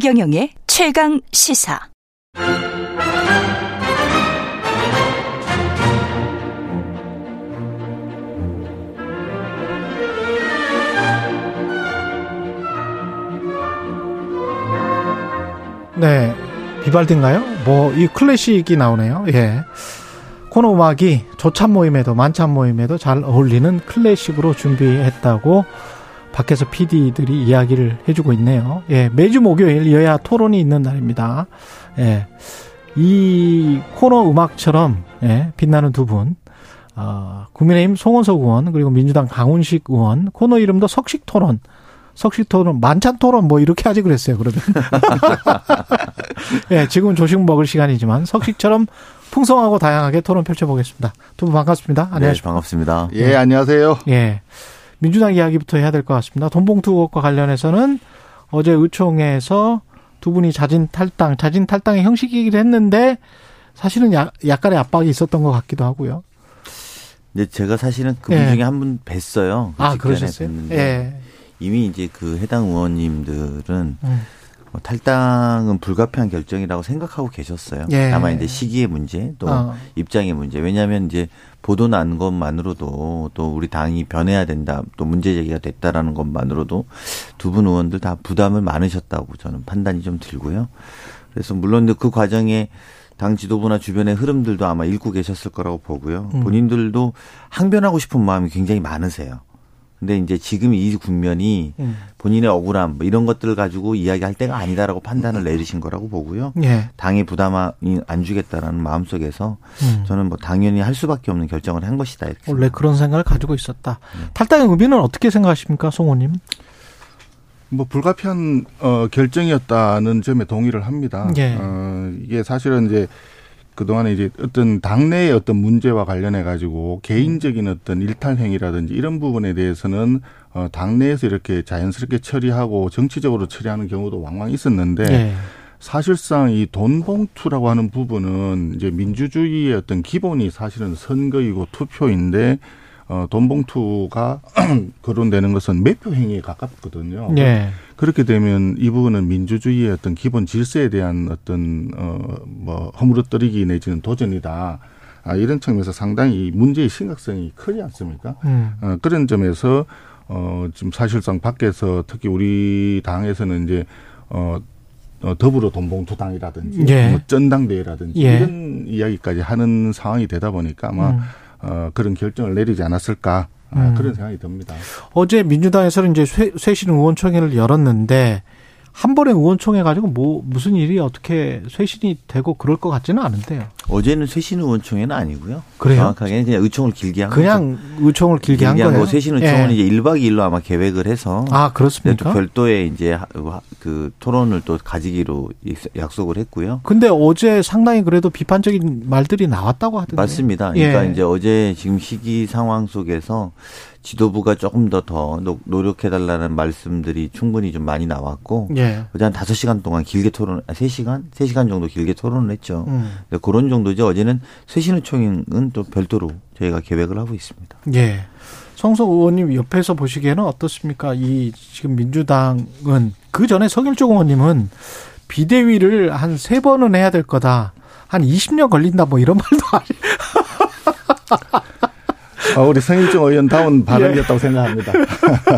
[0.00, 1.78] 최경영의 최강 시사.
[15.96, 16.34] 네.
[16.82, 17.40] 비발디인가요?
[17.66, 19.26] 뭐, 이 클래식이 나오네요.
[19.34, 19.60] 예.
[20.48, 25.66] 코너 음악이 조찬 모임에도 만찬 모임에도 잘 어울리는 클래식으로 준비했다고
[26.32, 28.82] 밖에서 PD들이 이야기를 해주고 있네요.
[28.90, 29.10] 예.
[29.12, 31.46] 매주 목요일 여야 토론이 있는 날입니다.
[31.98, 32.26] 예.
[32.96, 35.52] 이 코너 음악처럼, 예.
[35.56, 36.36] 빛나는 두 분.
[36.96, 41.60] 어, 국민의힘 송원석 의원, 그리고 민주당 강훈식 의원, 코너 이름도 석식 토론.
[42.14, 44.60] 석식 토론, 만찬 토론 뭐 이렇게 하지 그랬어요, 그러면.
[46.70, 48.86] 예, 지금 조식 먹을 시간이지만 석식처럼
[49.30, 51.12] 풍성하고 다양하게 토론 펼쳐보겠습니다.
[51.36, 52.08] 두 분 반갑습니다.
[52.10, 52.32] 안녕하십니까.
[52.34, 53.08] 네, 반갑습니다.
[53.14, 53.98] 예, 안녕하세요.
[54.08, 54.42] 예.
[55.00, 56.48] 민주당 이야기부터 해야 될 것 같습니다.
[56.48, 57.98] 돈봉투 의혹과 관련해서는
[58.50, 59.80] 어제 의총에서
[60.20, 63.18] 두 분이 자진 탈당, 자진 탈당의 형식이긴 했는데
[63.74, 66.22] 사실은 약, 약간의 압박이 있었던 것 같기도 하고요.
[67.34, 68.50] 이제 제가 사실은 그분 예.
[68.52, 69.74] 중에 한 분 뵀어요.
[69.76, 70.48] 그 아, 그러셨어요?
[70.48, 71.20] 뵀는데 예.
[71.60, 74.20] 이미 이제 그 해당 의원님들은 음.
[74.72, 77.86] 뭐 탈당은 불가피한 결정이라고 생각하고 계셨어요.
[77.90, 78.10] 예.
[78.10, 79.74] 다만 이제 시기의 문제 또 어.
[79.96, 80.58] 입장의 문제.
[80.58, 81.28] 왜냐하면 이제
[81.62, 84.82] 보도 난 것만으로도 또 우리 당이 변해야 된다.
[84.96, 86.86] 또 문제 제기가 됐다라는 것만으로도
[87.38, 90.68] 두 분 의원들 다 부담을 많으셨다고 저는 판단이 좀 들고요.
[91.32, 92.68] 그래서 물론 그 과정에
[93.16, 96.30] 당 지도부나 주변의 흐름들도 아마 읽고 계셨을 거라고 보고요.
[96.34, 96.40] 음.
[96.40, 97.12] 본인들도
[97.50, 99.40] 항변하고 싶은 마음이 굉장히 많으세요.
[100.00, 101.96] 근데 이제 지금 이 국면이 음.
[102.16, 106.54] 본인의 억울함 뭐 이런 것들을 가지고 이야기할 때가 아니다라고 판단을 내리신 거라고 보고요.
[106.62, 106.88] 예.
[106.96, 110.04] 당의 부담이 안 주겠다라는 마음 속에서 음.
[110.06, 112.40] 저는 뭐 당연히 할 수밖에 없는 결정을 한 것이다 이렇게.
[112.50, 112.78] 원래 생각합니다.
[112.78, 113.98] 그런 생각을 가지고 있었다.
[114.18, 114.26] 네.
[114.32, 116.32] 탈당의 의미는 어떻게 생각하십니까, 송호님?
[117.68, 121.30] 뭐 불가피한 어, 결정이었다는 점에 동의를 합니다.
[121.36, 121.56] 예.
[121.60, 123.06] 어, 이게 사실은 이제
[123.80, 130.20] 그동안에 이제 어떤 당내의 어떤 문제와 관련해 가지고 개인적인 어떤 일탈 행위라든지 이런 부분에 대해서는
[130.52, 135.32] 어, 당내에서 이렇게 자연스럽게 처리하고 정치적으로 처리하는 경우도 왕왕 있었는데 예.
[135.78, 142.58] 사실상 이 돈봉투라고 하는 부분은 이제 민주주의의 어떤 기본이 사실은 선거이고 투표인데
[143.10, 144.40] 어, 돈봉투가
[145.02, 147.34] 거론되는 것은 매표 행위에 가깝거든요.
[147.38, 147.70] 예.
[147.96, 154.78] 그렇게 되면 이 부분은 민주주의의 어떤 기본 질서에 대한 어떤 어 뭐 허물어뜨리기 내지는 도전이다.
[155.22, 158.36] 아, 이런 측면에서 상당히 이 문제의 심각성이 크지 않습니까?
[158.44, 158.72] 음.
[158.80, 159.84] 어, 그런 점에서
[160.28, 163.84] 어, 지금 사실상 밖에서 특히 우리 당에서는 이제
[164.28, 164.58] 어,
[165.22, 167.10] 어 더불어 돈봉투당이라든지 예.
[167.10, 168.36] 뭐 전당대회라든지 예.
[168.36, 171.18] 이런 이야기까지 하는 상황이 되다 보니까 아마 음.
[171.62, 173.94] 어, 그런 결정을 내리지 않았을까 아, 음.
[173.94, 174.74] 그런 생각이 듭니다.
[175.12, 178.42] 어제 민주당에서는 이제 쇄, 쇄신 의원총회를 열었는데
[178.92, 183.68] 한 번에 의원총회 가지고 뭐 무슨 일이 어떻게 쇄신이 되고 그럴 것 같지는 않은데요.
[183.90, 185.62] 어제는 쇄신 의원총회는 아니고요.
[185.78, 185.98] 그래요?
[185.98, 187.40] 정확하게 그냥 의총을 길게 한 거죠.
[187.40, 189.06] 그냥 의총을 길게 한 거예요.
[189.06, 189.74] 쇄신 의총은 예.
[189.74, 192.32] 이제 1박 2일로 아마 계획을 해서 아또 그렇습니까?
[192.32, 193.26] 별도의 이제 하-
[193.78, 195.50] 그 토론을 또 가지기로
[195.96, 196.80] 약속을 했고요.
[196.82, 200.16] 근데 어제 상당히 그래도 비판적인 말들이 나왔다고 하던데.
[200.16, 200.72] 맞습니다.
[200.76, 200.88] 예.
[200.88, 203.52] 그러니까 이제 어제 지금 시기 상황 속에서
[204.02, 209.04] 지도부가 조금 더 더 노력해달라는 말씀들이 충분히 좀 많이 나왔고 예.
[209.14, 212.50] 어제 한 다섯 시간 동안 길게 토론, 아, 세 시간, 세 시간 정도 길게 토론을
[212.50, 212.84] 했죠.
[212.88, 213.10] 음.
[213.40, 214.06] 그런 정도 죠.
[214.08, 217.76] 어제는 쇄신의총은 또 별도로 저희가 계획을 하고 있습니다.
[217.94, 218.24] 예.
[218.76, 221.12] 성석 의원님 옆에서 보시기에는 어떻습니까?
[221.14, 224.70] 이 지금 민주당은 그 전에 성일종 의원님은
[225.28, 227.72] 비대위를 한 세 번은 해야 될 거다.
[228.08, 229.92] 한 20년 걸린다 뭐 이런 말도 하시.
[232.56, 234.92] 어, 우리 성일종 의원다운 발언이었다고 생각합니다.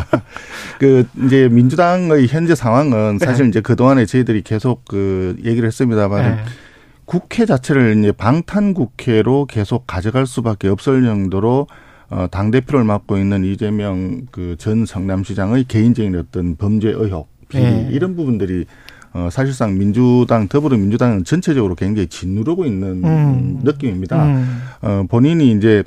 [0.78, 3.48] 그 이제 민주당의 현재 상황은 사실 네.
[3.50, 6.44] 이제 그 동안에 저희들이 계속 그 얘기를 했습니다만 예.
[7.04, 11.66] 국회 자체를 이제 방탄 국회로 계속 가져갈 수밖에 없을 정도로
[12.10, 17.88] 어, 당 대표를 맡고 있는 이재명 그 전 성남시장의 개인적인 어떤 범죄 의혹, 비리 네.
[17.90, 18.66] 이런 부분들이
[19.14, 23.60] 어, 사실상 민주당 더불어민주당은 전체적으로 굉장히 짓누르고 있는 음.
[23.62, 24.24] 느낌입니다.
[24.26, 24.62] 음.
[24.82, 25.84] 어, 본인이 이제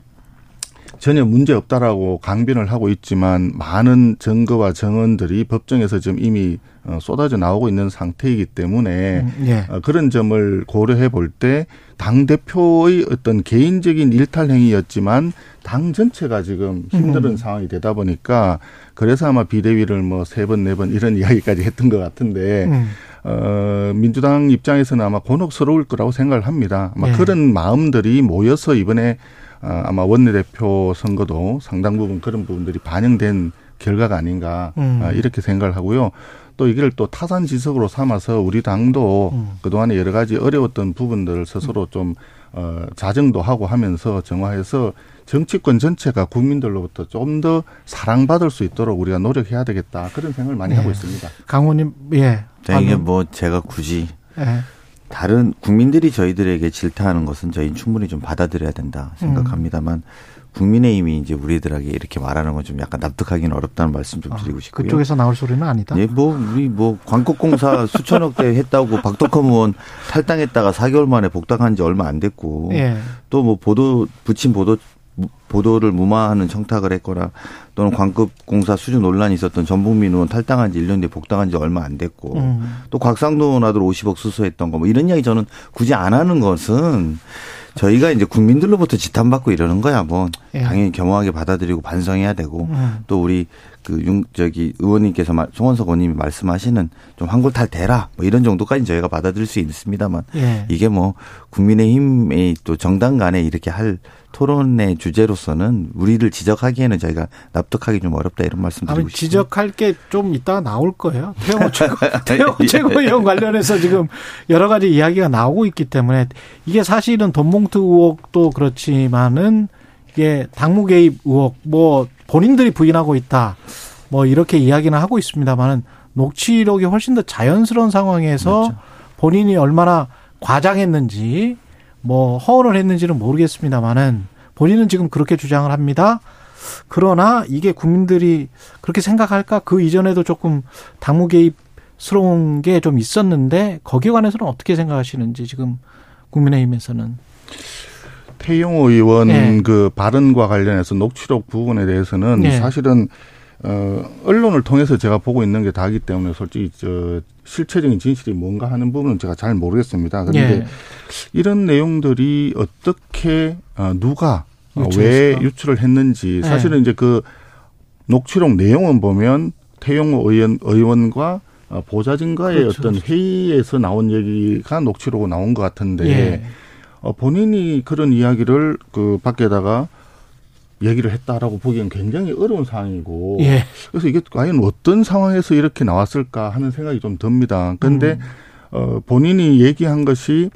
[0.99, 7.67] 전혀 문제 없다라고 강변을 하고 있지만 많은 증거와 정언들이 법정에서 지금 이미 어, 쏟아져 나오고
[7.69, 9.65] 있는 상태이기 때문에 음, 예.
[9.69, 11.65] 어, 그런 점을 고려해 볼 때
[11.97, 15.31] 당 대표의 어떤 개인적인 일탈 행위였지만
[15.63, 17.37] 당 전체가 지금 힘든 음.
[17.37, 18.59] 상황이 되다 보니까
[18.93, 22.89] 그래서 아마 비대위를 뭐 세 번 네 번 이런 이야기까지 했던 것 같은데 음.
[23.23, 26.91] 어, 민주당 입장에서는 아마 곤혹스러울 거라고 생각을 합니다.
[26.95, 27.13] 아마 예.
[27.13, 29.17] 그런 마음들이 모여서 이번에
[29.61, 33.51] 어, 아마 원내대표 선거도 상당 부분 그런 부분들이 반영된
[33.85, 34.99] 결과가 아닌가 음.
[35.03, 36.11] 아, 이렇게 생각을 하고요.
[36.57, 39.51] 또 이걸 또 타산 지석으로 삼아서 우리 당도 음.
[39.61, 42.15] 그동안에 여러 가지 어려웠던 부분들을 스스로 좀
[42.53, 44.93] 어, 자정도 하고 하면서 정화해서
[45.25, 50.77] 정치권 전체가 국민들로부터 좀 더 사랑받을 수 있도록 우리가 노력해야 되겠다 그런 생각을 많이 예.
[50.77, 51.27] 하고 있습니다.
[51.47, 52.45] 강호님, 예.
[52.63, 54.07] 자, 이게 뭐 제가 굳이
[54.39, 54.59] 예.
[55.09, 60.01] 다른 국민들이 저희들에게 질타하는 것은 저희는 충분히 좀 받아들여야 된다 생각합니다만
[60.55, 64.85] 국민의힘이 이제 우리들에게 이렇게 말하는 건 좀 약간 납득하기는 어렵다는 말씀 좀 드리고 싶고요.
[64.85, 65.95] 그쪽에서 나올 소리는 아니다.
[65.99, 69.73] 예, 뭐 우리 뭐 광곡공사 수천억 대 했다고 박덕흠 의원
[70.09, 72.97] 탈당했다가 4개월 만에 복당한 지 얼마 안 됐고 예.
[73.29, 74.77] 또뭐 보도 붙인 보도
[75.47, 77.31] 보도를 무마하는 청탁을 했거나
[77.75, 81.97] 또는 광급공사 수주 논란이 있었던 전북민 의원 탈당한 지 1년 뒤에 복당한 지 얼마 안
[81.97, 82.81] 됐고 음.
[82.89, 87.19] 또 곽상도 아들 50억 수수했던 거 뭐 이런 이야기 저는 굳이 안 하는 것은
[87.75, 90.61] 저희가 이제 국민들로부터 지탄받고 이러는 거야 뭐 예.
[90.61, 92.99] 당연히 겸허하게 받아들이고 반성해야 되고 음.
[93.07, 93.47] 또 우리
[93.85, 99.07] 그 융 저기 의원님께서 말- 송원석 의원님이 말씀하시는 좀 한골탈 대라 뭐 이런 정도까지 저희가
[99.07, 100.65] 받아들일 수 있습니다만 예.
[100.69, 101.13] 이게 뭐
[101.51, 103.97] 국민의힘의 또 정당 간에 이렇게 할
[104.31, 109.15] 토론의 주제로서는 우리를 지적하기에는 저희가 납득하기 좀 어렵다 이런 말씀 드리고 싶습니다.
[109.17, 111.33] 지적할 게 좀 이따가 나올 거예요.
[111.45, 111.95] 태영호 최고
[112.25, 112.65] 태영호 예.
[112.67, 114.07] 최고위원 관련해서 지금
[114.49, 116.27] 여러 가지 이야기가 나오고 있기 때문에
[116.65, 119.67] 이게 사실은 돈봉투 의혹도 그렇지만은
[120.11, 123.55] 이게 당무 개입 의혹 뭐 본인들이 부인하고 있다
[124.09, 125.83] 뭐 이렇게 이야기는 하고 있습니다만은
[126.13, 128.75] 녹취록이 훨씬 더 자연스러운 상황에서 맞죠.
[129.17, 130.07] 본인이 얼마나
[130.39, 131.57] 과장했는지
[132.01, 136.19] 뭐 허언을 했는지는 모르겠습니다만은 본인은 지금 그렇게 주장을 합니다.
[136.87, 138.47] 그러나 이게 국민들이
[138.81, 139.59] 그렇게 생각할까?
[139.59, 140.61] 그 이전에도 조금
[140.99, 145.77] 당무 개입스러운 게 좀 있었는데 거기에 관해서는 어떻게 생각하시는지 지금
[146.29, 147.17] 국민의힘에서는
[148.37, 149.61] 태용호 의원 예.
[149.63, 152.57] 그 발언과 관련해서 녹취록 부분에 대해서는 예.
[152.57, 153.07] 사실은
[153.63, 158.91] 어 언론을 통해서 제가 보고 있는 게 다기 때문에 솔직히 저 실체적인 진실이 뭔가 하는
[158.91, 160.25] 부분은 제가 잘 모르겠습니다.
[160.25, 160.65] 그런데 예.
[161.33, 164.45] 이런 내용들이 어떻게 어 누가
[164.75, 165.41] 어, 왜 유출했을까?
[165.41, 166.47] 유출을 했는지 네.
[166.47, 167.21] 사실은 이제 그
[168.07, 172.81] 녹취록 내용은 보면 태용호 의원 의원과 어, 보좌진과의 그렇죠.
[172.81, 176.35] 어떤 회의에서 나온 얘기가 녹취록으로 나온 것 같은데 예.
[176.35, 176.64] 어,
[177.13, 179.87] 본인이 그런 이야기를 그 밖에다가
[180.81, 183.63] 얘기를 했다라고 보기엔 굉장히 어려운 상황이고 예.
[183.91, 187.75] 그래서 이게 과연 어떤 상황에서 이렇게 나왔을까 하는 생각이 좀 듭니다.
[187.79, 188.19] 그런데 음.
[188.71, 190.49] 어, 본인이 얘기한 것이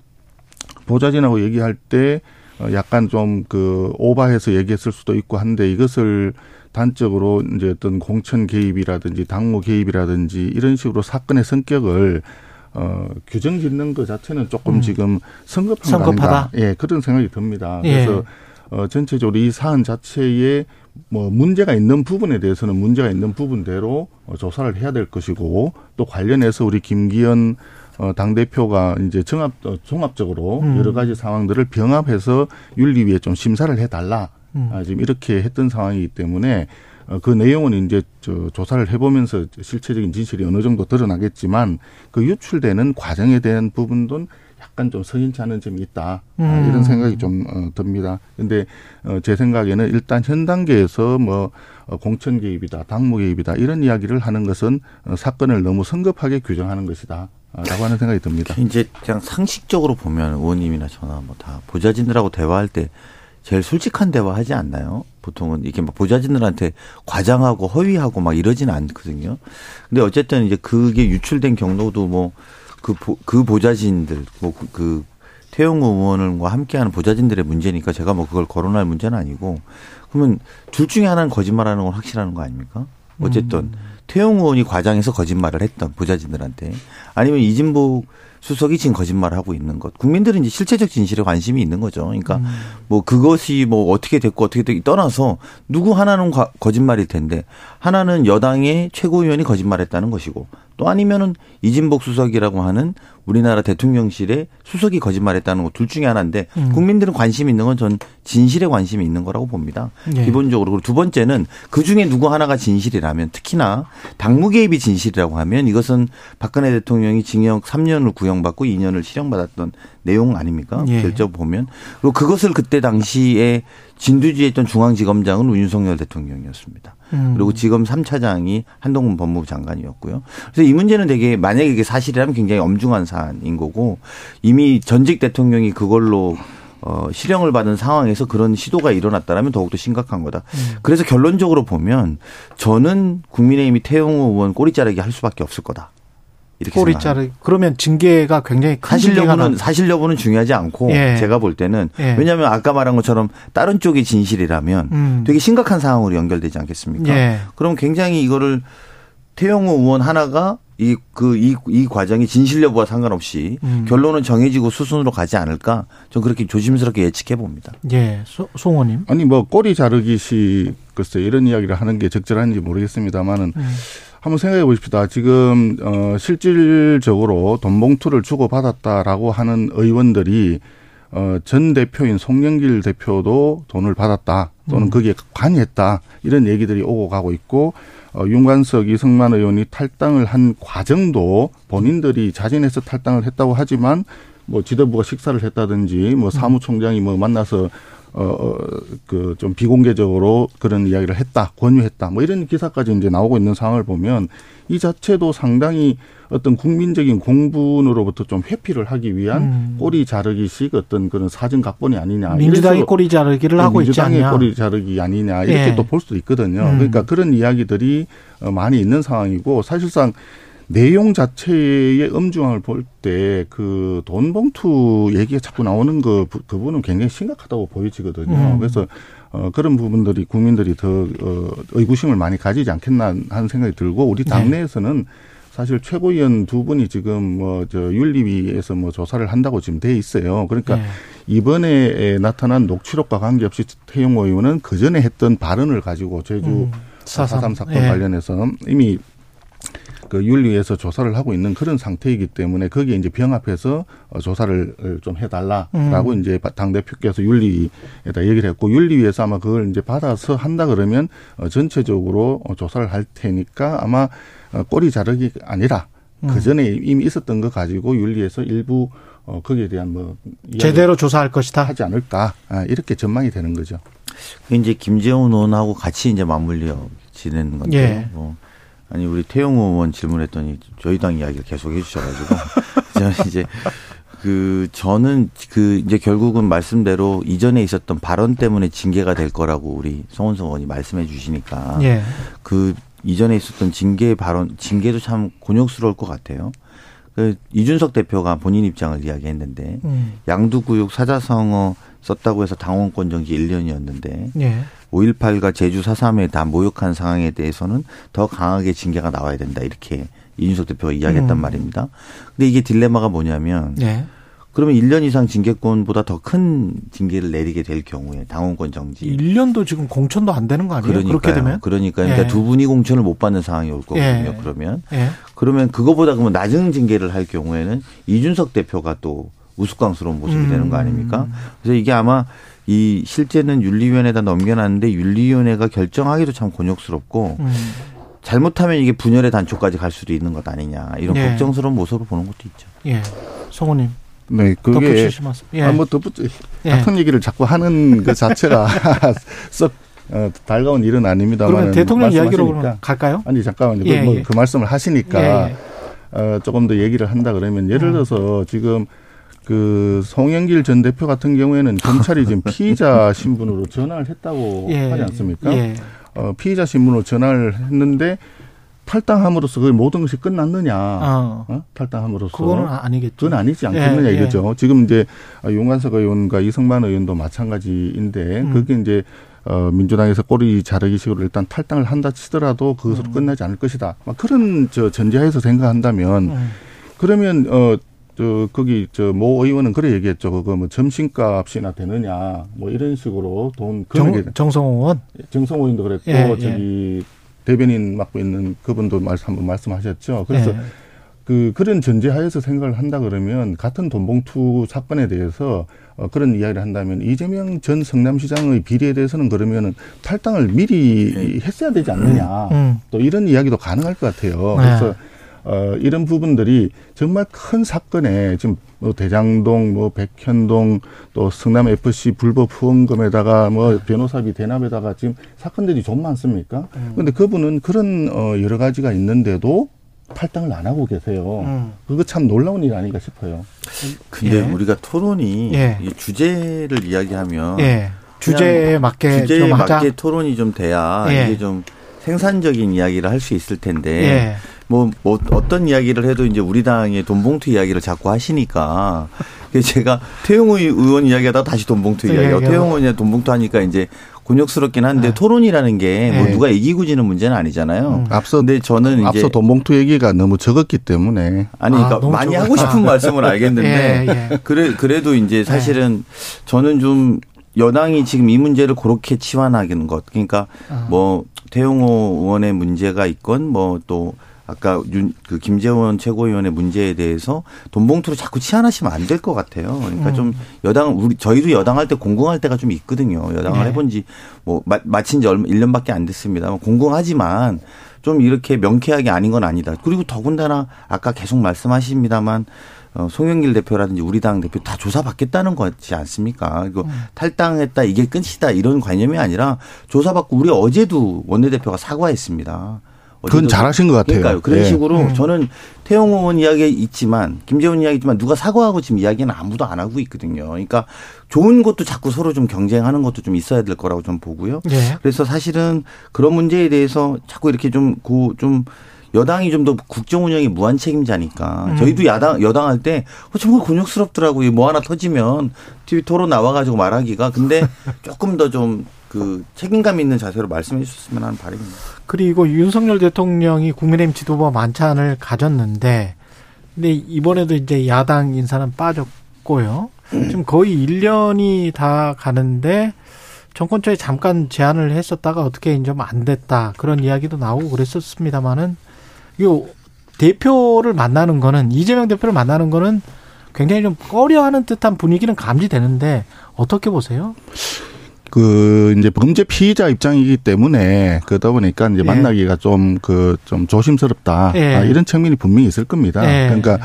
[0.85, 2.21] 보좌진하고 얘기할 때
[2.59, 6.33] 어, 약간 좀 그 오바해서 얘기했을 수도 있고 한데 이것을
[6.71, 12.21] 단적으로 이제 어떤 공천 개입이라든지 당무 개입이라든지 이런 식으로 사건의 성격을
[12.73, 14.81] 어, 규정 짓는 것 자체는 조금 음.
[14.81, 16.51] 지금 성급한 거 성급하다?
[16.55, 17.81] 예, 그런 생각이 듭니다.
[17.83, 18.05] 예.
[18.05, 18.23] 그래서
[18.69, 20.65] 어, 전체적으로 이 사안 자체에
[21.09, 26.65] 뭐 문제가 있는 부분에 대해서는 문제가 있는 부분대로 어, 조사를 해야 될 것이고 또 관련해서
[26.65, 27.55] 우리 김기현
[27.97, 30.77] 어, 당대표가 이제 정합, 어, 종합적으로 음.
[30.77, 34.29] 여러 가지 상황들을 병합해서 윤리위에 좀 심사를 해달라.
[34.55, 34.69] 음.
[34.71, 36.65] 아, 지금 이렇게 했던 상황이기 때문에 어,
[37.21, 41.79] 그 내용은 이제 저 조사를 해보면서 실체적인 진실이 어느 정도 드러나겠지만
[42.11, 44.27] 그 유출되는 과정에 대한 부분도
[44.61, 46.03] 약간 좀 석연치 않은 점이 있다.
[46.03, 46.67] 아, 음.
[46.69, 48.19] 이런 생각이 좀 어, 듭니다.
[48.35, 48.65] 근데
[49.03, 51.51] 어, 제 생각에는 일단 현 단계에서 뭐
[51.87, 57.29] 어, 공천 개입이다, 당무 개입이다 이런 이야기를 하는 것은 어, 사건을 너무 성급하게 규정하는 것이다.
[57.53, 58.53] 아, 라고 하는 생각이 듭니다.
[58.59, 62.89] 이제 그냥 상식적으로 보면 의원님이나 저나 뭐 다 보좌진들하고 대화할 때
[63.43, 65.03] 제일 솔직한 대화 하지 않나요?
[65.21, 66.71] 보통은 이렇게 막 보좌진들한테
[67.05, 69.37] 과장하고 허위하고 막 이러지는 않거든요.
[69.89, 72.31] 근데 어쨌든 이제 그게 유출된 경로도 뭐
[72.81, 75.03] 그 그 보좌진들 뭐그
[75.51, 79.59] 태용 의원과 함께하는 보좌진들의 문제니까 제가 뭐 그걸 거론할 문제는 아니고
[80.11, 80.39] 그러면
[80.71, 82.85] 둘 중에 하나는 거짓말하는 건 확실한 거 아닙니까?
[83.21, 83.71] 어쨌든
[84.07, 86.73] 태용 의원이 과장해서 거짓말을 했던 보좌진들한테
[87.15, 88.05] 아니면 이진복
[88.41, 89.97] 수석이 지금 거짓말을 하고 있는 것.
[89.97, 92.05] 국민들은 이제 실체적 진실에 관심이 있는 거죠.
[92.05, 92.39] 그러니까
[92.87, 97.43] 뭐 그것이 뭐 어떻게 됐고 어떻게 됐기 떠나서 누구 하나는 과- 거짓말일 텐데
[97.79, 100.47] 하나는 여당의 최고위원이 거짓말했다는 것이고
[100.79, 102.93] 또 아니면은 이진복 수석이라고 하는
[103.25, 106.71] 우리나라 대통령실의 수석이 거짓말했다는 것 둘 중에 하나인데 음.
[106.73, 109.91] 국민들은 관심이 있는 건 전 진실에 관심이 있는 거라고 봅니다.
[110.15, 110.25] 예.
[110.25, 113.85] 기본적으로 그리고 두 번째는 그 중에 누구 하나가 진실이라면 특히나
[114.17, 116.07] 당무 개입이 진실이라고 하면 이것은
[116.39, 120.83] 박근혜 대통령이 징역 3년을 구형받고 2년을 실형받았던 내용 아닙니까?
[120.87, 121.01] 예.
[121.01, 121.67] 결정 보면
[122.01, 123.63] 그리고 그것을 그때 당시에
[123.97, 126.95] 진두지했던 중앙지검장은 윤석열 대통령이었습니다.
[127.13, 127.33] 음.
[127.35, 130.21] 그리고 지검 3차장이 한동훈 법무부 장관이었고요.
[130.53, 133.97] 그래서 이 문제는 되게 만약에 이게 사실이라면 굉장히 엄중한 사안인 거고
[134.41, 136.37] 이미 전직 대통령이 그걸로
[136.81, 140.43] 어, 실형을 받은 상황에서 그런 시도가 일어났다라면 더욱더 심각한 거다.
[140.81, 142.17] 그래서 결론적으로 보면
[142.55, 145.91] 저는 국민의힘이 태영호 의원 꼬리 자르기 할 수밖에 없을 거다.
[146.59, 146.99] 이렇게 꼬리 생각합니다.
[147.31, 151.15] 자르 그러면 징계가 굉장히 큰 사실 여부는 나- 사실 여부는 중요하지 않고 예.
[151.17, 152.15] 제가 볼 때는 예.
[152.17, 155.23] 왜냐하면 아까 말한 것처럼 다른 쪽이 진실이라면 음.
[155.25, 157.09] 되게 심각한 상황으로 연결되지 않겠습니까?
[157.15, 157.39] 예.
[157.55, 158.61] 그럼 굉장히 이거를
[159.35, 163.85] 태영호 의원 하나가 이 그이이 과정이 진실 여부와 상관없이 음.
[163.87, 165.85] 결론은 정해지고 수순으로 가지 않을까?
[166.09, 167.73] 전 그렇게 조심스럽게 예측해 봅니다.
[167.91, 169.05] 예, 소, 송호님.
[169.07, 173.69] 아니 뭐 꼬리 자르기식 글쎄 이런 이야기를 하는 게 적절한지 모르겠습니다만은 음.
[174.21, 175.07] 한번 생각해 보십시다.
[175.07, 180.59] 지금 어 실질적으로 돈 봉투를 주고 받았다라고 하는 의원들이
[181.11, 184.89] 어전 대표인 송영길 대표도 돈을 받았다 또는 음.
[184.89, 187.73] 거기에 관여했다 이런 얘기들이 오고 가고 있고
[188.13, 194.03] 어 윤관석 이승만 의원이 탈당을 한 과정도 본인들이 자진해서 탈당을 했다고 하지만
[194.45, 197.69] 뭐 지도부가 식사를 했다든지 뭐 사무총장이 뭐 만나서
[198.13, 204.27] 어그 좀 비공개적으로 그런 이야기를 했다 권유했다 뭐 이런 기사까지 이제 나오고 있는 상황을 보면
[204.67, 205.97] 이 자체도 상당히
[206.29, 209.75] 어떤 국민적인 공분으로부터 좀 회피를 하기 위한 음.
[209.79, 214.31] 꼬리 자르기식 어떤 그런 사정 각본이 아니냐 민주당이 꼬리 자르기를 하고 있지 민주당의 않냐.
[214.31, 215.75] 꼬리 자르기 아니냐 이렇게 예.
[215.75, 216.61] 또볼 수도 있거든요.
[216.61, 216.77] 음.
[216.77, 218.05] 그러니까 그런 이야기들이
[218.41, 220.13] 어, 많이 있는 상황이고 사실상
[220.69, 227.09] 내용 자체의 엄중함을 볼 때 그 돈 봉투 얘기가 자꾸 나오는 그 부- 그분은 굉장히
[227.09, 228.35] 심각하다고 보여지거든요.
[228.35, 228.59] 음.
[228.59, 228.85] 그래서
[229.31, 230.87] 어 그런 부분들이 국민들이 더
[231.21, 234.29] 어, 의구심을 많이 가지지 않겠나 하는 생각이 들고 우리 네.
[234.29, 235.05] 당내에서는
[235.51, 240.47] 사실 최고위원 두 분이 지금 뭐 저 윤리위에서 뭐 조사를 한다고 지금 돼 있어요.
[240.47, 240.83] 그러니까 예.
[241.27, 246.71] 이번에 나타난 녹취록과 관계없이 태영호 의원은 그 전에 했던 발언을 가지고 제주 음,
[247.05, 247.79] 사삼 사건 예.
[247.87, 248.97] 관련해서 이미
[250.09, 256.11] 그 윤리에서 조사를 하고 있는 그런 상태이기 때문에 거기에 이제 병합해서 어, 조사를 좀 해달라라고
[256.11, 256.19] 음.
[256.19, 262.41] 이제 당 대표께서 윤리에다 얘기를 했고 윤리위에서 아마 그걸 이제 받아서 한다 그러면 어, 전체적으로
[262.45, 264.09] 어, 조사를 할 테니까 아마
[264.51, 265.87] 어, 꼬리 자르기 아니라
[266.23, 266.29] 음.
[266.29, 268.89] 그 전에 이미 있었던 거 가지고 윤리에서 일부
[269.25, 270.17] 어, 거기에 대한 뭐
[270.57, 271.63] 제대로 조사할 것이다.
[271.63, 273.79] 하지 않을까 아, 이렇게 전망이 되는 거죠.
[274.47, 278.09] 그 이제 김재훈 의원하고 같이 이제 맞물려 지내는 건데 예.
[278.11, 278.35] 뭐
[278.89, 282.35] 아니 우리 태영호 의원 질문했더니 저희 당 이야기를 계속 해주셔가지고
[282.93, 283.45] 저는 이제
[284.21, 290.47] 그 저는 그 이제 결국은 말씀대로 이전에 있었던 발언 때문에 징계가 될 거라고 우리 송원석
[290.47, 292.01] 의원이 말씀해 주시니까 예.
[292.43, 296.51] 그 이전에 있었던 징계 발언 징계도 참 곤욕스러울 것 같아요.
[297.15, 300.13] 그 이준석 대표가 본인 입장을 이야기했는데 음.
[300.27, 304.59] 양두구육 사자성어 썼다고 해서 당원권 정지 1년이었는데 예.
[304.91, 309.61] 5.18과 제주 4.3에 다 모욕한 상황에 대해서는 더 강하게 징계가 나와야 된다.
[309.61, 311.41] 이렇게 이준석 대표가 이야기했단 음.
[311.41, 311.89] 말입니다.
[312.35, 314.05] 근데 이게 딜레마가 뭐냐면 예.
[314.51, 319.05] 그러면 1년 이상 징계권보다 더 큰 징계를 내리게 될 경우에 당원권 정지.
[319.05, 320.91] 1년도 지금 공천도 안 되는 거 아니에요?
[320.91, 321.19] 그러니까요.
[321.19, 321.59] 그렇게 되면?
[321.61, 322.07] 그러니까, 예.
[322.09, 324.03] 그러니까 두 분이 공천을 못 받는 상황이 올 거거든요.
[324.03, 324.37] 예.
[324.41, 325.09] 그러면 예.
[325.35, 330.49] 그러면 그거보다 그러면 낮은 징계를 할 경우에는 이준석 대표가 또 우스꽝스러운 모습이 음.
[330.49, 331.27] 되는 거 아닙니까?
[331.61, 332.25] 그래서 이게 아마
[332.67, 337.53] 이 실제는 윤리위원회에다 넘겨놨는데 윤리위원회가 결정하기도 참 곤욕스럽고 음.
[338.21, 341.29] 잘못하면 이게 분열의 단초까지 갈 수도 있는 것 아니냐 이런 예.
[341.29, 342.67] 걱정스러운 모습을 보는 것도 있죠.
[342.85, 343.01] 예.
[343.49, 343.89] 송호님.
[344.29, 345.09] 네, 그게.
[345.53, 345.61] 예.
[345.61, 346.13] 아, 뭐 덧붙
[346.65, 346.69] 예.
[346.69, 348.67] 같은 얘기를 자꾸 하는 그 자체가
[349.49, 349.71] 썩
[350.11, 353.21] 어, 달가운 일은 아닙니다만 그러면 대통령 이야기로 그러면 갈까요?
[353.25, 353.83] 아니 잠깐만요.
[353.85, 354.23] 예, 뭐 예.
[354.23, 355.55] 그 말씀을 하시니까 예, 예.
[356.11, 357.93] 어, 조금 더 얘기를 한다 그러면 예를 음.
[357.93, 358.85] 들어서 지금
[359.45, 364.89] 그 송영길 전 대표 같은 경우에는 경찰이 지금 피의자 신분으로 전화를 했다고 예.
[364.89, 365.53] 하지 않습니까?
[365.53, 365.75] 예.
[366.15, 368.17] 어, 피의자 신분으로 전화를 했는데
[368.89, 370.75] 탈당함으로써 그 모든 것이 끝났느냐?
[370.75, 371.45] 어.
[371.47, 371.63] 어?
[371.75, 373.15] 탈당함으로써 그거는 아니겠죠.
[373.27, 374.17] 그건 아니지 않겠느냐 예, 예.
[374.17, 374.55] 이거죠.
[374.57, 375.05] 지금 이제
[375.45, 378.53] 윤관석 의원과 이승만 의원도 마찬가지인데 음.
[378.53, 379.03] 그게 이제
[379.45, 383.13] 어 민주당에서 꼬리 자르기식으로 일단 탈당을 한다 치더라도 그것으로 음.
[383.13, 383.95] 끝나지 않을 것이다.
[384.05, 386.49] 막 그런 저 전제하에서 생각한다면 음.
[386.97, 387.77] 그러면 어.
[388.17, 390.29] 저 거기 저 모 의원은 그래 얘기했죠.
[390.31, 394.99] 그거 뭐 점심값이나 되느냐 뭐 이런 식으로 돈 정, 정성호 의원.
[395.29, 397.01] 정성 의원도 그랬고 예, 저기
[397.49, 400.25] 대변인 맡고 있는 그분도 말씀 한번 말씀하셨죠.
[400.27, 400.55] 그래서 예.
[401.25, 405.65] 그 그런 전제하에서 생각을 한다 그러면 같은 돈봉투 사건에 대해서
[405.97, 412.49] 어, 그런 이야기를 한다면 이재명 전 성남시장의 비리에 대해서는 그러면은 탈당을 미리 했어야 되지 않느냐.
[412.51, 412.77] 음.
[412.91, 414.55] 또 이런 이야기도 가능할 것 같아요.
[414.59, 414.65] 네.
[414.65, 414.95] 그래서
[415.43, 420.79] 어, 이런 부분들이 정말 큰 사건에 지금 뭐 대장동, 뭐 백현동,
[421.13, 426.67] 또 성남 FC 불법 후원금에다가 뭐 변호사비 대납에다가 지금 사건들이 좀 많습니까?
[426.75, 426.93] 음.
[426.95, 429.67] 근데 그분은 그런 어, 여러 가지가 있는데도
[430.13, 431.41] 탈당을 안 하고 계세요.
[431.45, 431.71] 음.
[431.87, 433.45] 그거 참 놀라운 일 아닌가 싶어요.
[434.09, 434.41] 근데 예.
[434.41, 435.77] 우리가 토론이 예.
[435.81, 437.91] 이 주제를 이야기하면 예.
[438.19, 439.75] 주제에 맞게 주제에 좀 하자.
[439.75, 441.25] 맞게 토론이 좀 돼야 예.
[441.27, 441.63] 이게 좀
[441.99, 444.35] 생산적인 이야기를 할 수 있을 텐데 예.
[444.69, 449.07] 뭐, 뭐 어떤 이야기를 해도 이제 우리 당의 돈봉투 이야기를 자꾸 하시니까
[449.63, 452.51] 제가 태용의 의원 이야기하다가 다시 돈봉투 또 이야기하고 이야기하고.
[452.51, 453.87] 태용 의원이 돈봉투 하니까 이제
[454.25, 455.13] 곤욕스럽긴 한데 네.
[455.15, 456.31] 토론이라는 게뭐 네.
[456.31, 458.03] 누가 이기고 지는 문제는 아니잖아요.
[458.05, 458.05] 음.
[458.11, 462.45] 앞서 근데 저는 앞서 돈봉투 얘기가 너무 적었기 때문에 아니 아, 그러니까 너무 많이 적었다.
[462.45, 464.37] 하고 싶은 말씀은 알겠는데 예, 예.
[464.43, 466.05] 그래 그래도 이제 사실은
[466.45, 467.19] 저는 좀
[467.57, 470.85] 여당이 지금 이 문제를 그렇게 치환하는 것 그러니까 아.
[470.91, 474.13] 뭐 태용호 의원의 문제가 있건 뭐또
[474.49, 479.79] 아까 윤, 그 김재원 최고위원의 문제에 대해서 돈 봉투로 자꾸 치환하시면 안 될 것 같아요.
[479.79, 480.13] 그러니까 음.
[480.15, 483.29] 좀 여당 우리 저희도 여당할 때 공공할 때가 좀 있거든요.
[483.35, 483.65] 여당을 네.
[483.69, 486.49] 해본 지뭐 마친 지 얼마 1년밖에 안 됐습니다.
[486.55, 487.59] 공공하지만
[488.01, 489.75] 좀 이렇게 명쾌하게 아닌 건 아니다.
[489.83, 492.45] 그리고 더군다나 아까 계속 말씀하십니다만
[492.95, 496.65] 어, 송영길 대표라든지 우리 당 대표 다 조사받겠다는 거지 않습니까?
[496.67, 496.89] 이거 음.
[497.13, 499.57] 탈당했다 이게 끝이다 이런 관념이 아니라
[499.89, 502.81] 조사받고 우리 어제도 원내대표가 사과했습니다.
[503.21, 504.19] 그건 잘하신 것 같아요.
[504.19, 504.41] 그러니까요.
[504.41, 504.63] 그런 예.
[504.65, 505.13] 식으로 음.
[505.13, 505.49] 저는
[505.83, 510.47] 태용 의원 이야기 있지만 김재원 이야기 있지만 누가 사과하고 지금 이야기는 아무도 안 하고 있거든요.
[510.47, 510.85] 그러니까
[511.27, 514.61] 좋은 것도 자꾸 서로 좀 경쟁하는 것도 좀 있어야 될 거라고 좀 보고요.
[514.71, 514.97] 예.
[515.01, 518.65] 그래서 사실은 그런 문제에 대해서 자꾸 이렇게 좀 고좀
[519.15, 521.77] 여당이 좀 더 국정 운영이 무한 책임자니까 음.
[521.77, 524.51] 저희도 야당 여당 할때 어, 정말 곤욕스럽더라고요.
[524.51, 525.51] 뭐 하나 터지면
[525.87, 527.67] TV 토론 나와가지고 말하기가 근데
[528.03, 531.75] 조금 더좀 그 책임감 있는 자세로 말씀해 주셨으면 하는 바람입니다.
[532.05, 536.15] 그리고 윤석열 대통령이 국민의힘 지도부 만찬을 가졌는데,
[536.75, 539.89] 근데 이번에도 이제 야당 인사는 빠졌고요.
[540.11, 542.93] 지금 거의 1년이 다 가는데,
[543.55, 546.73] 정권 초에 잠깐 제안을 했었다가 어떻게 좀안 됐다.
[546.77, 548.77] 그런 이야기도 나오고 그랬었습니다만은,
[549.41, 549.65] 요,
[550.19, 553.01] 대표를 만나는 거는, 이재명 대표를 만나는 거는
[553.55, 556.25] 굉장히 좀 꺼려하는 듯한 분위기는 감지되는데,
[556.55, 557.35] 어떻게 보세요?
[558.29, 562.03] 그 이제 범죄 피의자 입장이기 때문에 그러다 보니까 이제 예.
[562.03, 564.75] 만나기가 좀그 좀 조심스럽다 예.
[564.75, 566.23] 아, 이런 측면이 분명히 있을 겁니다.
[566.25, 566.47] 예.
[566.47, 566.79] 그러니까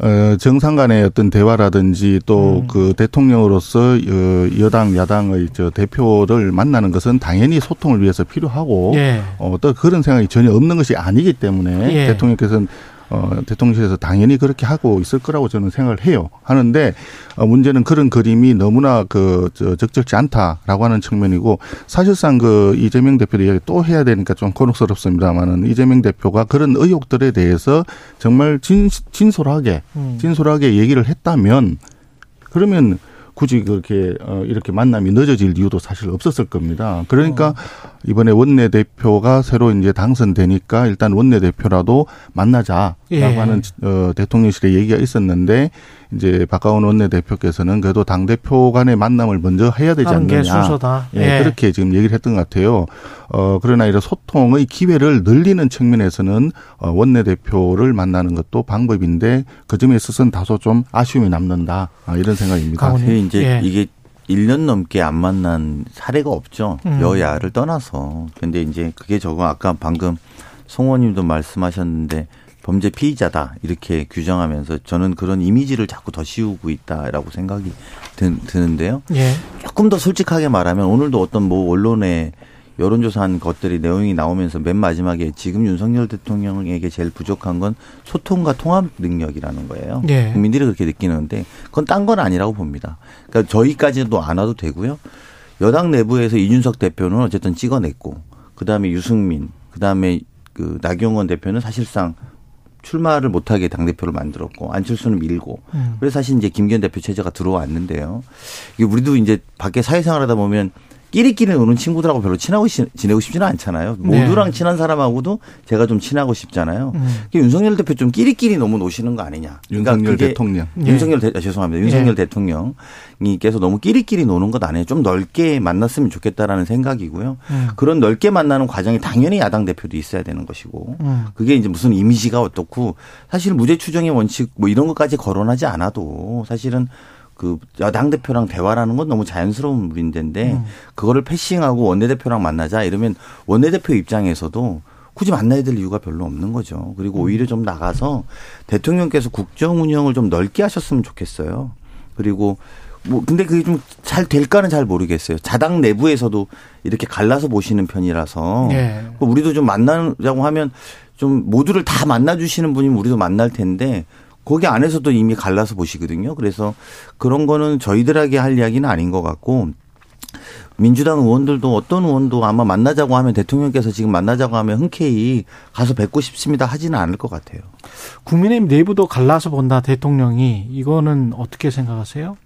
[0.00, 2.66] 어 정상 간의 어떤 대화라든지 또 음.
[2.66, 9.20] 그 대통령으로서 어, 여당 야당의 저 대표를 만나는 것은 당연히 소통을 위해서 필요하고 예.
[9.38, 12.06] 어, 또 그런 생각이 전혀 없는 것이 아니기 때문에 예.
[12.08, 12.66] 대통령께서는
[13.10, 16.30] 어, 대통령실에서 당연히 그렇게 하고 있을 거라고 저는 생각을 해요.
[16.42, 16.94] 하는데
[17.36, 23.46] 어, 문제는 그런 그림이 너무나 그 저, 적절치 않다라고 하는 측면이고 사실상 그 이재명 대표의
[23.46, 27.84] 이야기 또 해야 되니까 좀 곤혹스럽습니다만은 이재명 대표가 그런 의혹들에 대해서
[28.18, 30.18] 정말 진, 진솔하게 음.
[30.20, 31.78] 진솔하게 얘기를 했다면
[32.50, 32.98] 그러면
[33.34, 37.04] 굳이 그렇게 어 이렇게 만남이 늦어질 이유도 사실 없었을 겁니다.
[37.08, 37.54] 그러니까 어.
[38.06, 43.22] 이번에 원내 대표가 새로 이제 당선되니까 일단 원내 대표라도 만나자라고 예.
[43.22, 45.70] 하는 어 대통령실의 얘기가 있었는데
[46.14, 50.42] 이제 박가원 원내 대표께서는 그래도 당 대표 간의 만남을 먼저 해야 되지 않느냐.
[50.42, 51.08] 순서다.
[51.16, 51.42] 예, 예.
[51.42, 52.86] 그렇게 지금 얘기를 했던 것 같아요.
[53.28, 60.30] 어, 그러나 이런 소통의 기회를 늘리는 측면에서는 어, 원내대표를 만나는 것도 방법인데 그 점에 있어서는
[60.30, 61.88] 다소 좀 아쉬움이 남는다.
[62.06, 62.80] 아, 이런 생각입니다.
[62.80, 63.06] 강원님.
[63.06, 63.60] 사실 이제 예.
[63.62, 63.86] 이게
[64.28, 66.78] 1년 넘게 안 만난 사례가 없죠.
[66.86, 67.00] 음.
[67.00, 68.26] 여야를 떠나서.
[68.38, 70.16] 근데 이제 그게 저거 아까 방금
[70.66, 72.26] 송원님도 말씀하셨는데
[72.64, 77.70] 범죄 피의자다 이렇게 규정하면서 저는 그런 이미지를 자꾸 더 씌우고 있다라고 생각이
[78.16, 79.02] 드, 드는데요.
[79.14, 79.32] 예.
[79.60, 82.32] 조금 더 솔직하게 말하면 오늘도 어떤 뭐 언론에
[82.78, 89.68] 여론조사한 것들이 내용이 나오면서 맨 마지막에 지금 윤석열 대통령에게 제일 부족한 건 소통과 통합 능력이라는
[89.68, 90.02] 거예요.
[90.08, 90.30] 예.
[90.32, 92.96] 국민들이 그렇게 느끼는데 그건 딴 건 아니라고 봅니다.
[93.28, 94.98] 그러니까 저희까지도 안 와도 되고요.
[95.60, 98.22] 여당 내부에서 이준석 대표는 어쨌든 찍어냈고
[98.54, 100.20] 그다음에 유승민, 그다음에
[100.54, 102.14] 그 나경원 대표는 사실상
[102.84, 105.96] 출마를 못하게 당대표를 만들었고 안철수는 밀고 음.
[105.98, 108.22] 그래서 사실 이제 김기현 대표 체제가 들어왔는데요.
[108.74, 110.70] 이게 우리도 이제 밖에 사회생활 하다 보면
[111.14, 113.96] 끼리끼리 노는 친구들하고 별로 친하고 시- 지내고 싶지는 않잖아요.
[114.00, 114.24] 네.
[114.24, 116.90] 모두랑 친한 사람하고도 제가 좀 친하고 싶잖아요.
[116.96, 117.14] 음.
[117.26, 119.60] 그게 윤석열 대표 좀 끼리끼리 너무 노시는 거 아니냐.
[119.68, 120.66] 그러니까 윤석열 대통령.
[120.84, 120.86] 예.
[120.90, 121.84] 윤석열 대, 아, 죄송합니다.
[121.84, 122.14] 윤석열 예.
[122.16, 124.84] 대통령님께서 너무 끼리끼리 노는 것 아니에요.
[124.86, 127.36] 좀 넓게 만났으면 좋겠다라는 생각이고요.
[127.50, 127.68] 음.
[127.76, 131.26] 그런 넓게 만나는 과정이 당연히 야당 대표도 있어야 되는 것이고 음.
[131.34, 132.96] 그게 이제 무슨 이미지가 어떻고
[133.30, 136.88] 사실 무죄 추정의 원칙 뭐 이런 것까지 거론하지 않아도 사실은
[137.34, 140.64] 그 여당 대표랑 대화라는 건 너무 자연스러운 문제인데 음.
[140.94, 143.14] 그거를 패싱하고 원내대표랑 만나자 이러면
[143.46, 144.82] 원내대표 입장에서도
[145.14, 146.94] 굳이 만나야 될 이유가 별로 없는 거죠.
[146.96, 147.24] 그리고 음.
[147.24, 148.24] 오히려 좀 나가서
[148.66, 151.72] 대통령께서 국정 운영을 좀 넓게 하셨으면 좋겠어요.
[152.16, 152.56] 그리고
[153.06, 153.80] 뭐 근데 그게 좀
[154.14, 155.38] 잘 될까는 잘 모르겠어요.
[155.38, 156.46] 자당 내부에서도
[156.84, 159.04] 이렇게 갈라서 보시는 편이라서 예.
[159.18, 160.70] 우리도 좀 만나자고 하면
[161.16, 164.04] 좀 모두를 다 만나 주시는 분이면 우리도 만날 텐데
[164.44, 166.34] 거기 안에서도 이미 갈라서 보시거든요.
[166.34, 166.74] 그래서
[167.18, 169.70] 그런 거는 저희들에게 할 이야기는 아닌 것 같고
[170.76, 176.66] 민주당 의원들도 어떤 의원도 아마 만나자고 하면 대통령께서 지금 만나자고 하면 흔쾌히 가서 뵙고 싶습니다
[176.66, 177.60] 하지는 않을 것 같아요.
[178.24, 182.36] 국민의힘 내부도 갈라서 본다 대통령이 이거는 어떻게 생각하세요?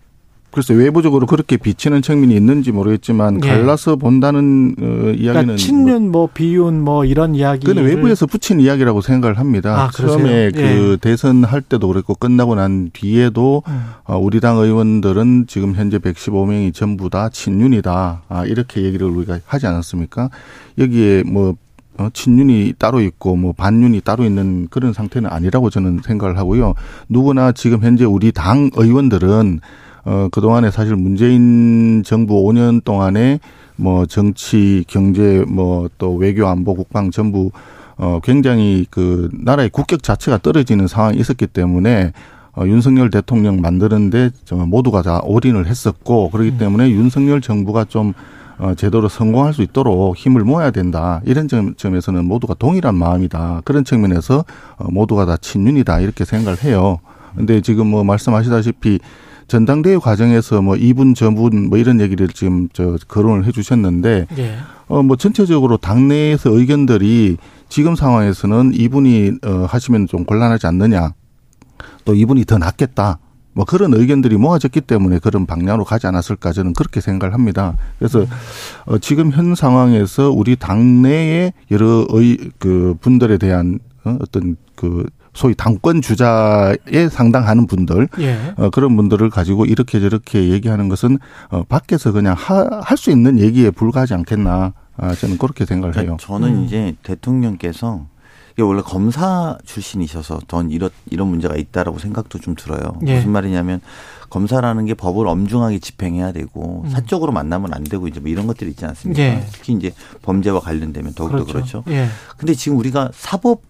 [0.51, 3.49] 글쎄 외부적으로 그렇게 비치는 측면이 있는지 모르겠지만 예.
[3.49, 9.03] 갈라서 본다는 어, 이야기는 그러니까 친윤 뭐 비윤 뭐 이런 이야기 그는 외부에서 붙인 이야기라고
[9.03, 9.85] 생각을 합니다.
[9.85, 9.91] 아?
[9.91, 10.51] 처음에 예.
[10.51, 13.85] 그 대선 할 때도 그랬고 끝나고 난 뒤에도 음.
[14.05, 18.23] 어, 우리 당 의원들은 지금 현재 115명이 전부 다 친윤이다.
[18.29, 20.31] 아, 이렇게 얘기를 우리가 하지 않았습니까?
[20.79, 21.57] 여기에 뭐
[21.99, 26.75] 어, 친윤이 따로 있고 뭐 반윤이 따로 있는 그런 상태는 아니라고 저는 생각을 하고요.
[27.09, 29.61] 누구나 지금 현재 우리 당 의원들은
[30.09, 33.41] 어, 그동안에 사실 문재인 정부 5년 동안에
[33.77, 37.51] 뭐 정치, 경제, 뭐 또 외교, 안보, 국방 전부
[37.99, 42.13] 어, 굉장히 그 나라의 국격 자체가 떨어지는 상황이 있었기 때문에
[42.57, 48.15] 어, 윤석열 대통령 만드는데 정말 모두가 다 올인을 했었고 그렇기 때문에 윤석열 정부가 좀
[48.59, 51.21] 어, 제대로 성공할 수 있도록 힘을 모아야 된다.
[51.27, 53.61] 이런 점, 점에서는 모두가 동일한 마음이다.
[53.67, 54.47] 그런 측면에서
[54.79, 56.01] 어, 모두가 다 친윤이다.
[56.01, 56.99] 이렇게 생각을 해요.
[57.37, 59.01] 근데 지금 뭐 말씀하시다시피
[59.49, 64.59] 전당대회 과정에서 뭐 이분 저분 뭐 이런 얘기를 지금 저 거론을 해 주셨는데 예.
[64.89, 71.15] 어뭐 전체적으로 당내에서 의견들이 지금 상황에서는 이분이 어 하시면 좀 곤란하지 않느냐.
[72.05, 73.19] 또 이분이 더 낫겠다.
[73.55, 77.77] 뭐 그런 의견들이 모아졌기 때문에 그런 방향으로 가지 않았을까 저는 그렇게 생각을 합니다.
[77.99, 78.25] 그래서
[78.87, 85.07] 어 지금 현 상황에서 우리 당내의 여러 의 그 분들에 대한 어 어떤 그
[85.39, 88.55] 소위 당권 주자에 상당하는 분들 예.
[88.57, 91.17] 어, 그런 분들을 가지고 이렇게 저렇게 얘기하는 것은
[91.51, 96.03] 어, 밖에서 그냥 할 수 있는 얘기에 불과하지 않겠나 아, 저는 그렇게 생각을 해요.
[96.03, 98.07] 그러니까 저는 이제 대통령께서
[98.55, 102.99] 이게 원래 검사 출신이셔서 전 이런 이런 문제가 있다라고 생각도 좀 들어요.
[103.07, 103.15] 예.
[103.19, 103.81] 무슨 말이냐면
[104.31, 108.85] 검사라는 게 법을 엄중하게 집행해야 되고 사적으로 만나면 안 되고 이제 뭐 이런 것들이 있지
[108.85, 109.23] 않습니까?
[109.23, 109.47] 예.
[109.53, 111.85] 특히 이제 범죄와 관련되면 더욱더 그렇죠.
[111.89, 112.09] 예.
[112.37, 113.63] 근데 지금 우리가 사법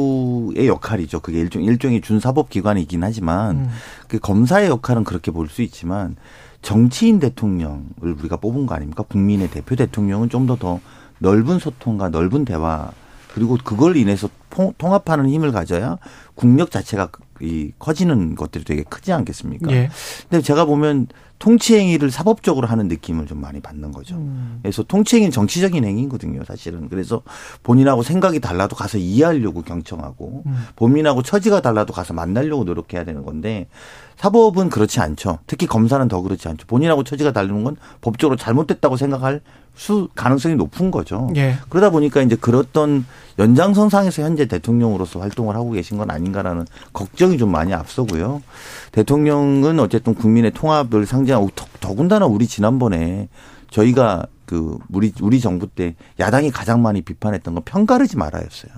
[0.00, 1.20] 부의 역할이죠.
[1.20, 3.68] 그게 일종 일종의 준사법 기관이긴 하지만 음.
[4.08, 6.16] 그 검사의 역할은 그렇게 볼 수 있지만
[6.62, 9.04] 정치인 대통령을 우리가 뽑은 거 아닙니까?
[9.04, 10.80] 국민의 대표 대통령은 좀 더더
[11.18, 12.90] 넓은 소통과 넓은 대화
[13.32, 15.98] 그리고 그걸 인해서 통- 통합하는 힘을 가져야
[16.34, 17.08] 국력 자체가
[17.40, 19.70] 이 커지는 것들이 되게 크지 않겠습니까?
[19.72, 19.90] 예.
[20.28, 21.06] 근데 제가 보면
[21.38, 24.16] 통치 행위를 사법적으로 하는 느낌을 좀 많이 받는 거죠.
[24.16, 24.60] 음.
[24.62, 26.88] 그래서 통치 행위는 정치적인 행위거든요, 사실은.
[26.88, 27.22] 그래서
[27.62, 30.66] 본인하고 생각이 달라도 가서 이해하려고 경청하고 음.
[30.76, 33.68] 본인하고 처지가 달라도 가서 만나려고 노력해야 되는 건데
[34.16, 35.38] 사법은 그렇지 않죠.
[35.46, 36.66] 특히 검사는 더 그렇지 않죠.
[36.66, 39.42] 본인하고 처지가 다르는 건 법적으로 잘못됐다고 생각할
[39.74, 41.28] 수 가능성이 높은 거죠.
[41.36, 41.56] 예.
[41.68, 43.04] 그러다 보니까 이제 그렇던
[43.38, 48.42] 연장선상에서 현재 대통령으로서 활동을 하고 계신 건 아닌가라는 걱정이 좀 많이 앞서고요.
[48.92, 53.28] 대통령은 어쨌든 국민의 통합을 상징 하고 더- 더군다나 우리 지난번에
[53.70, 58.72] 저희가 그 우리 우리 정부 때 야당이 가장 많이 비판했던 건 편가르지 말아였어요.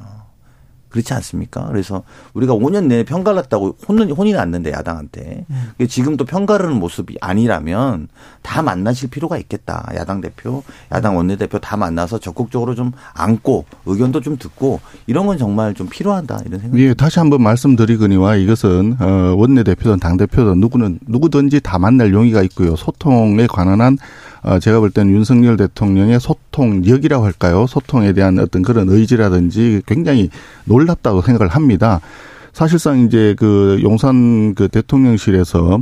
[0.89, 1.67] 그렇지 않습니까?
[1.69, 2.03] 그래서
[2.35, 5.87] 우리가 5년 내내 편갈랐다고 혼은 혼이 났는데 야당한테 음.
[5.89, 8.09] 지금 또 편가르는 모습이 아니라면
[8.43, 9.89] 다 만나실 필요가 있겠다.
[9.95, 15.75] 야당 대표, 야당 원내대표 다 만나서 적극적으로 좀 안고 의견도 좀 듣고 이런 건 정말
[15.75, 21.01] 좀 필요하다 이런 생각이 예, 다시 한번 말씀드리거니와 이것은 어, 원내 대표든 당 대표든 누구는
[21.07, 22.77] 누구든지 다 만날 용의가 있고요.
[22.77, 24.28] 소통에 관한 한 어,
[24.61, 27.67] 제가 볼 때는 윤석열 대통령의 소통력이라고 할까요?
[27.67, 30.31] 소통에 대한 어떤 그런 의지라든지 굉장히
[30.65, 32.01] 놀랍다고 생각을 합니다.
[32.53, 35.81] 사실상 이제 그 용산 그 대통령실에서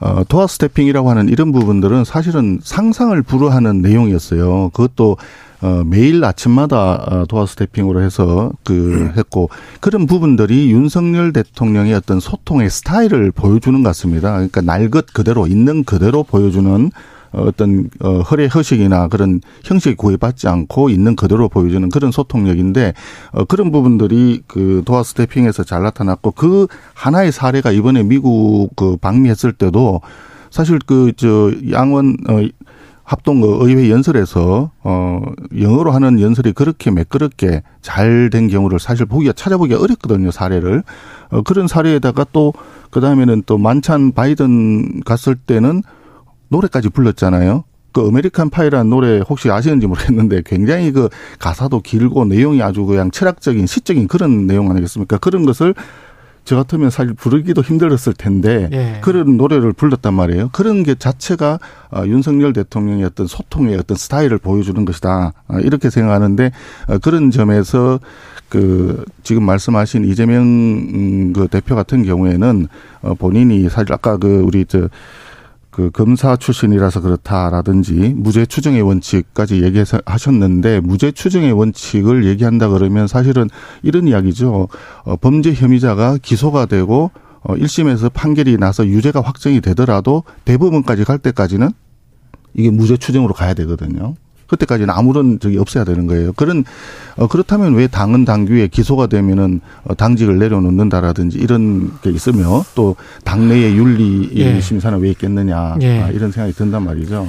[0.00, 4.70] 어, 도어 스태핑이라고 하는 이런 부분들은 사실은 상상을 불허하는 내용이었어요.
[4.72, 5.16] 그것도
[5.60, 12.70] 어, 매일 아침마다 어, 도어 스태핑으로 해서 그 했고 그런 부분들이 윤석열 대통령의 어떤 소통의
[12.70, 14.32] 스타일을 보여주는 것 같습니다.
[14.32, 16.90] 그러니까 날 것 그대로 있는 그대로 보여주는
[17.32, 22.94] 어, 어떤 어, 허례 허식이나 그런 형식에 구애받지 않고 있는 그대로 보여주는 그런 소통력인데
[23.32, 29.52] 어, 그런 부분들이 그 도어 스태핑에서 잘 나타났고 그 하나의 사례가 이번에 미국 그 방미했을
[29.52, 30.00] 때도
[30.50, 32.40] 사실 그 저 양원 어
[33.08, 35.22] 합동 그 의회 연설에서 어
[35.58, 40.82] 영어로 하는 연설이 그렇게 매끄럽게 잘 된 경우를 사실 보기가 찾아보기가 어렵거든요 사례를
[41.30, 42.52] 어 그런 사례에다가 또
[42.90, 45.82] 그다음에는 또 만찬 바이든 갔을 때는
[46.48, 47.64] 노래까지 불렀잖아요.
[47.92, 53.66] 그 American Pie라는 노래 혹시 아시는지 모르겠는데 굉장히 그 가사도 길고 내용이 아주 그냥 철학적인
[53.66, 55.16] 시적인 그런 내용 아니겠습니까?
[55.16, 55.74] 그런 것을
[56.48, 59.00] 저 같으면 사실 부르기도 힘들었을 텐데 예.
[59.02, 60.48] 그런 노래를 불렀단 말이에요.
[60.50, 61.58] 그런 게 자체가
[61.90, 65.34] 어, 윤석열 대통령의 어떤 소통의 어떤 스타일을 보여주는 것이다.
[65.46, 66.50] 어, 이렇게 생각하는데
[66.86, 68.00] 어, 그런 점에서
[68.48, 72.68] 그 지금 말씀하신 이재명 음, 그 대표 같은 경우에는
[73.02, 74.88] 어, 본인이 사실 아까 그 우리 저
[75.78, 83.48] 그 검사 출신이라서 그렇다라든지 무죄 추정의 원칙까지 얘기하셨는데 무죄 추정의 원칙을 얘기한다 그러면 사실은
[83.84, 84.66] 이런 이야기죠.
[85.04, 87.12] 어, 범죄 혐의자가 기소가 되고
[87.42, 91.70] 어, 1심에서 판결이 나서 유죄가 확정이 되더라도 대법원까지 갈 때까지는
[92.54, 94.16] 이게 무죄 추정으로 가야 되거든요.
[94.48, 96.32] 그때까지는 아무런 적이 없어야 되는 거예요.
[96.32, 96.64] 그런
[97.16, 103.76] 어 그렇다면 왜 당은 당규에 기소가 되면은 어 당직을 내려놓는다라든지 이런 게 있으며 또 당내의
[103.76, 104.60] 윤리 예.
[104.60, 106.00] 심사는 왜 있겠느냐 예.
[106.00, 107.28] 아, 이런 생각이 든단 말이죠.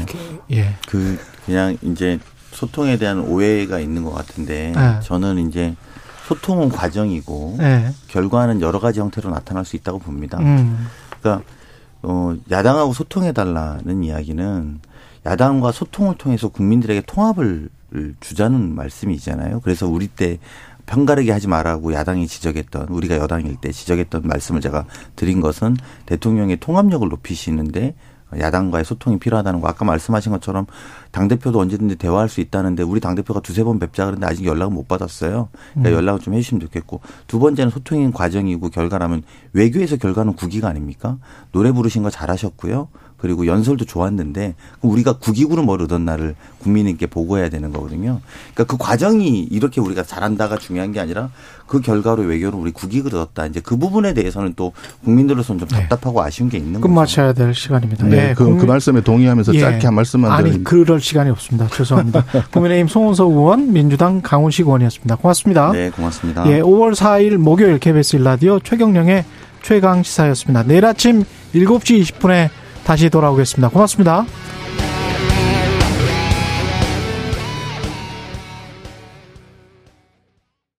[0.52, 0.76] 예.
[0.88, 2.20] 그 그냥 이제
[2.52, 5.00] 소통에 대한 오해가 있는 것 같은데 네.
[5.04, 5.76] 저는 이제
[6.28, 7.92] 소통은 과정이고 예.
[8.08, 10.38] 결과는 여러 가지 형태로 나타날 수 있다고 봅니다.
[10.40, 10.88] 음.
[11.20, 11.44] 그러니까
[12.02, 14.80] 어 야당하고 소통해 달라는 이야기는
[15.26, 17.70] 야당과 소통을 통해서 국민들에게 통합을
[18.20, 19.62] 주자는 말씀이잖아요.
[19.62, 20.40] 그래서 우리 때
[20.86, 25.76] 편가르게 하지 말라고 야당이 지적했던 우리가 여당일 때 지적했던 말씀을 제가 드린 것은
[26.08, 27.96] 대통령의 통합력을 높이시는데
[28.38, 30.68] 야당과의 소통이 필요하다는 거 아까 말씀하신 것처럼
[31.12, 34.74] 당 대표도 언제든지 대화할 수 있다는데 우리 당 대표가 두세 번 뵙자 그러는데 아직 연락을
[34.74, 35.50] 못 받았어요.
[35.74, 41.18] 그러니까 연락을 좀 해주시면 좋겠고 두 번째는 소통인 과정이고 결과라면 외교에서 결과는 국기가 아닙니까?
[41.52, 42.90] 노래 부르신 거 잘하셨고요.
[43.22, 48.22] 그리고 연설도 좋았는데 그럼 우리가 국익으로 뭘 얻었나를 국민에게 보고해야 되는 거거든요.
[48.54, 51.30] 그러니까 그 과정이 이렇게 우리가 잘한다가 중요한 게 아니라
[51.68, 53.46] 그 결과로 외교로 우리 국익을 얻었다.
[53.46, 56.88] 이제 그 부분에 대해서는 또 국민들로서는 좀 답답하고 아쉬운 게 있는 거죠.
[56.88, 58.06] 끝마쳐야 될 시간입니다.
[58.08, 58.34] 네, 예.
[58.34, 59.60] 그, 그 국민- 말씀에 동의하면서 예.
[59.60, 61.68] 짧게 한 말씀만 아니 드리면 그럴 시간이 없습니다.
[61.68, 62.24] 죄송합니다.
[62.52, 65.16] 국민의힘 송원석 의원, 민주당 강훈식 의원이었습니다.
[65.18, 65.72] 고맙습니다.
[65.72, 66.50] 네, 고맙습니다.
[66.52, 69.26] 예, 5월 4일 목요일 KBS 일라디오 최경령의
[69.62, 70.64] 최강 시사였습니다.
[70.64, 72.50] 내일 아침 7시 20분에
[72.90, 73.70] 다시 돌아오겠습니다.
[73.70, 74.26] 고맙습니다.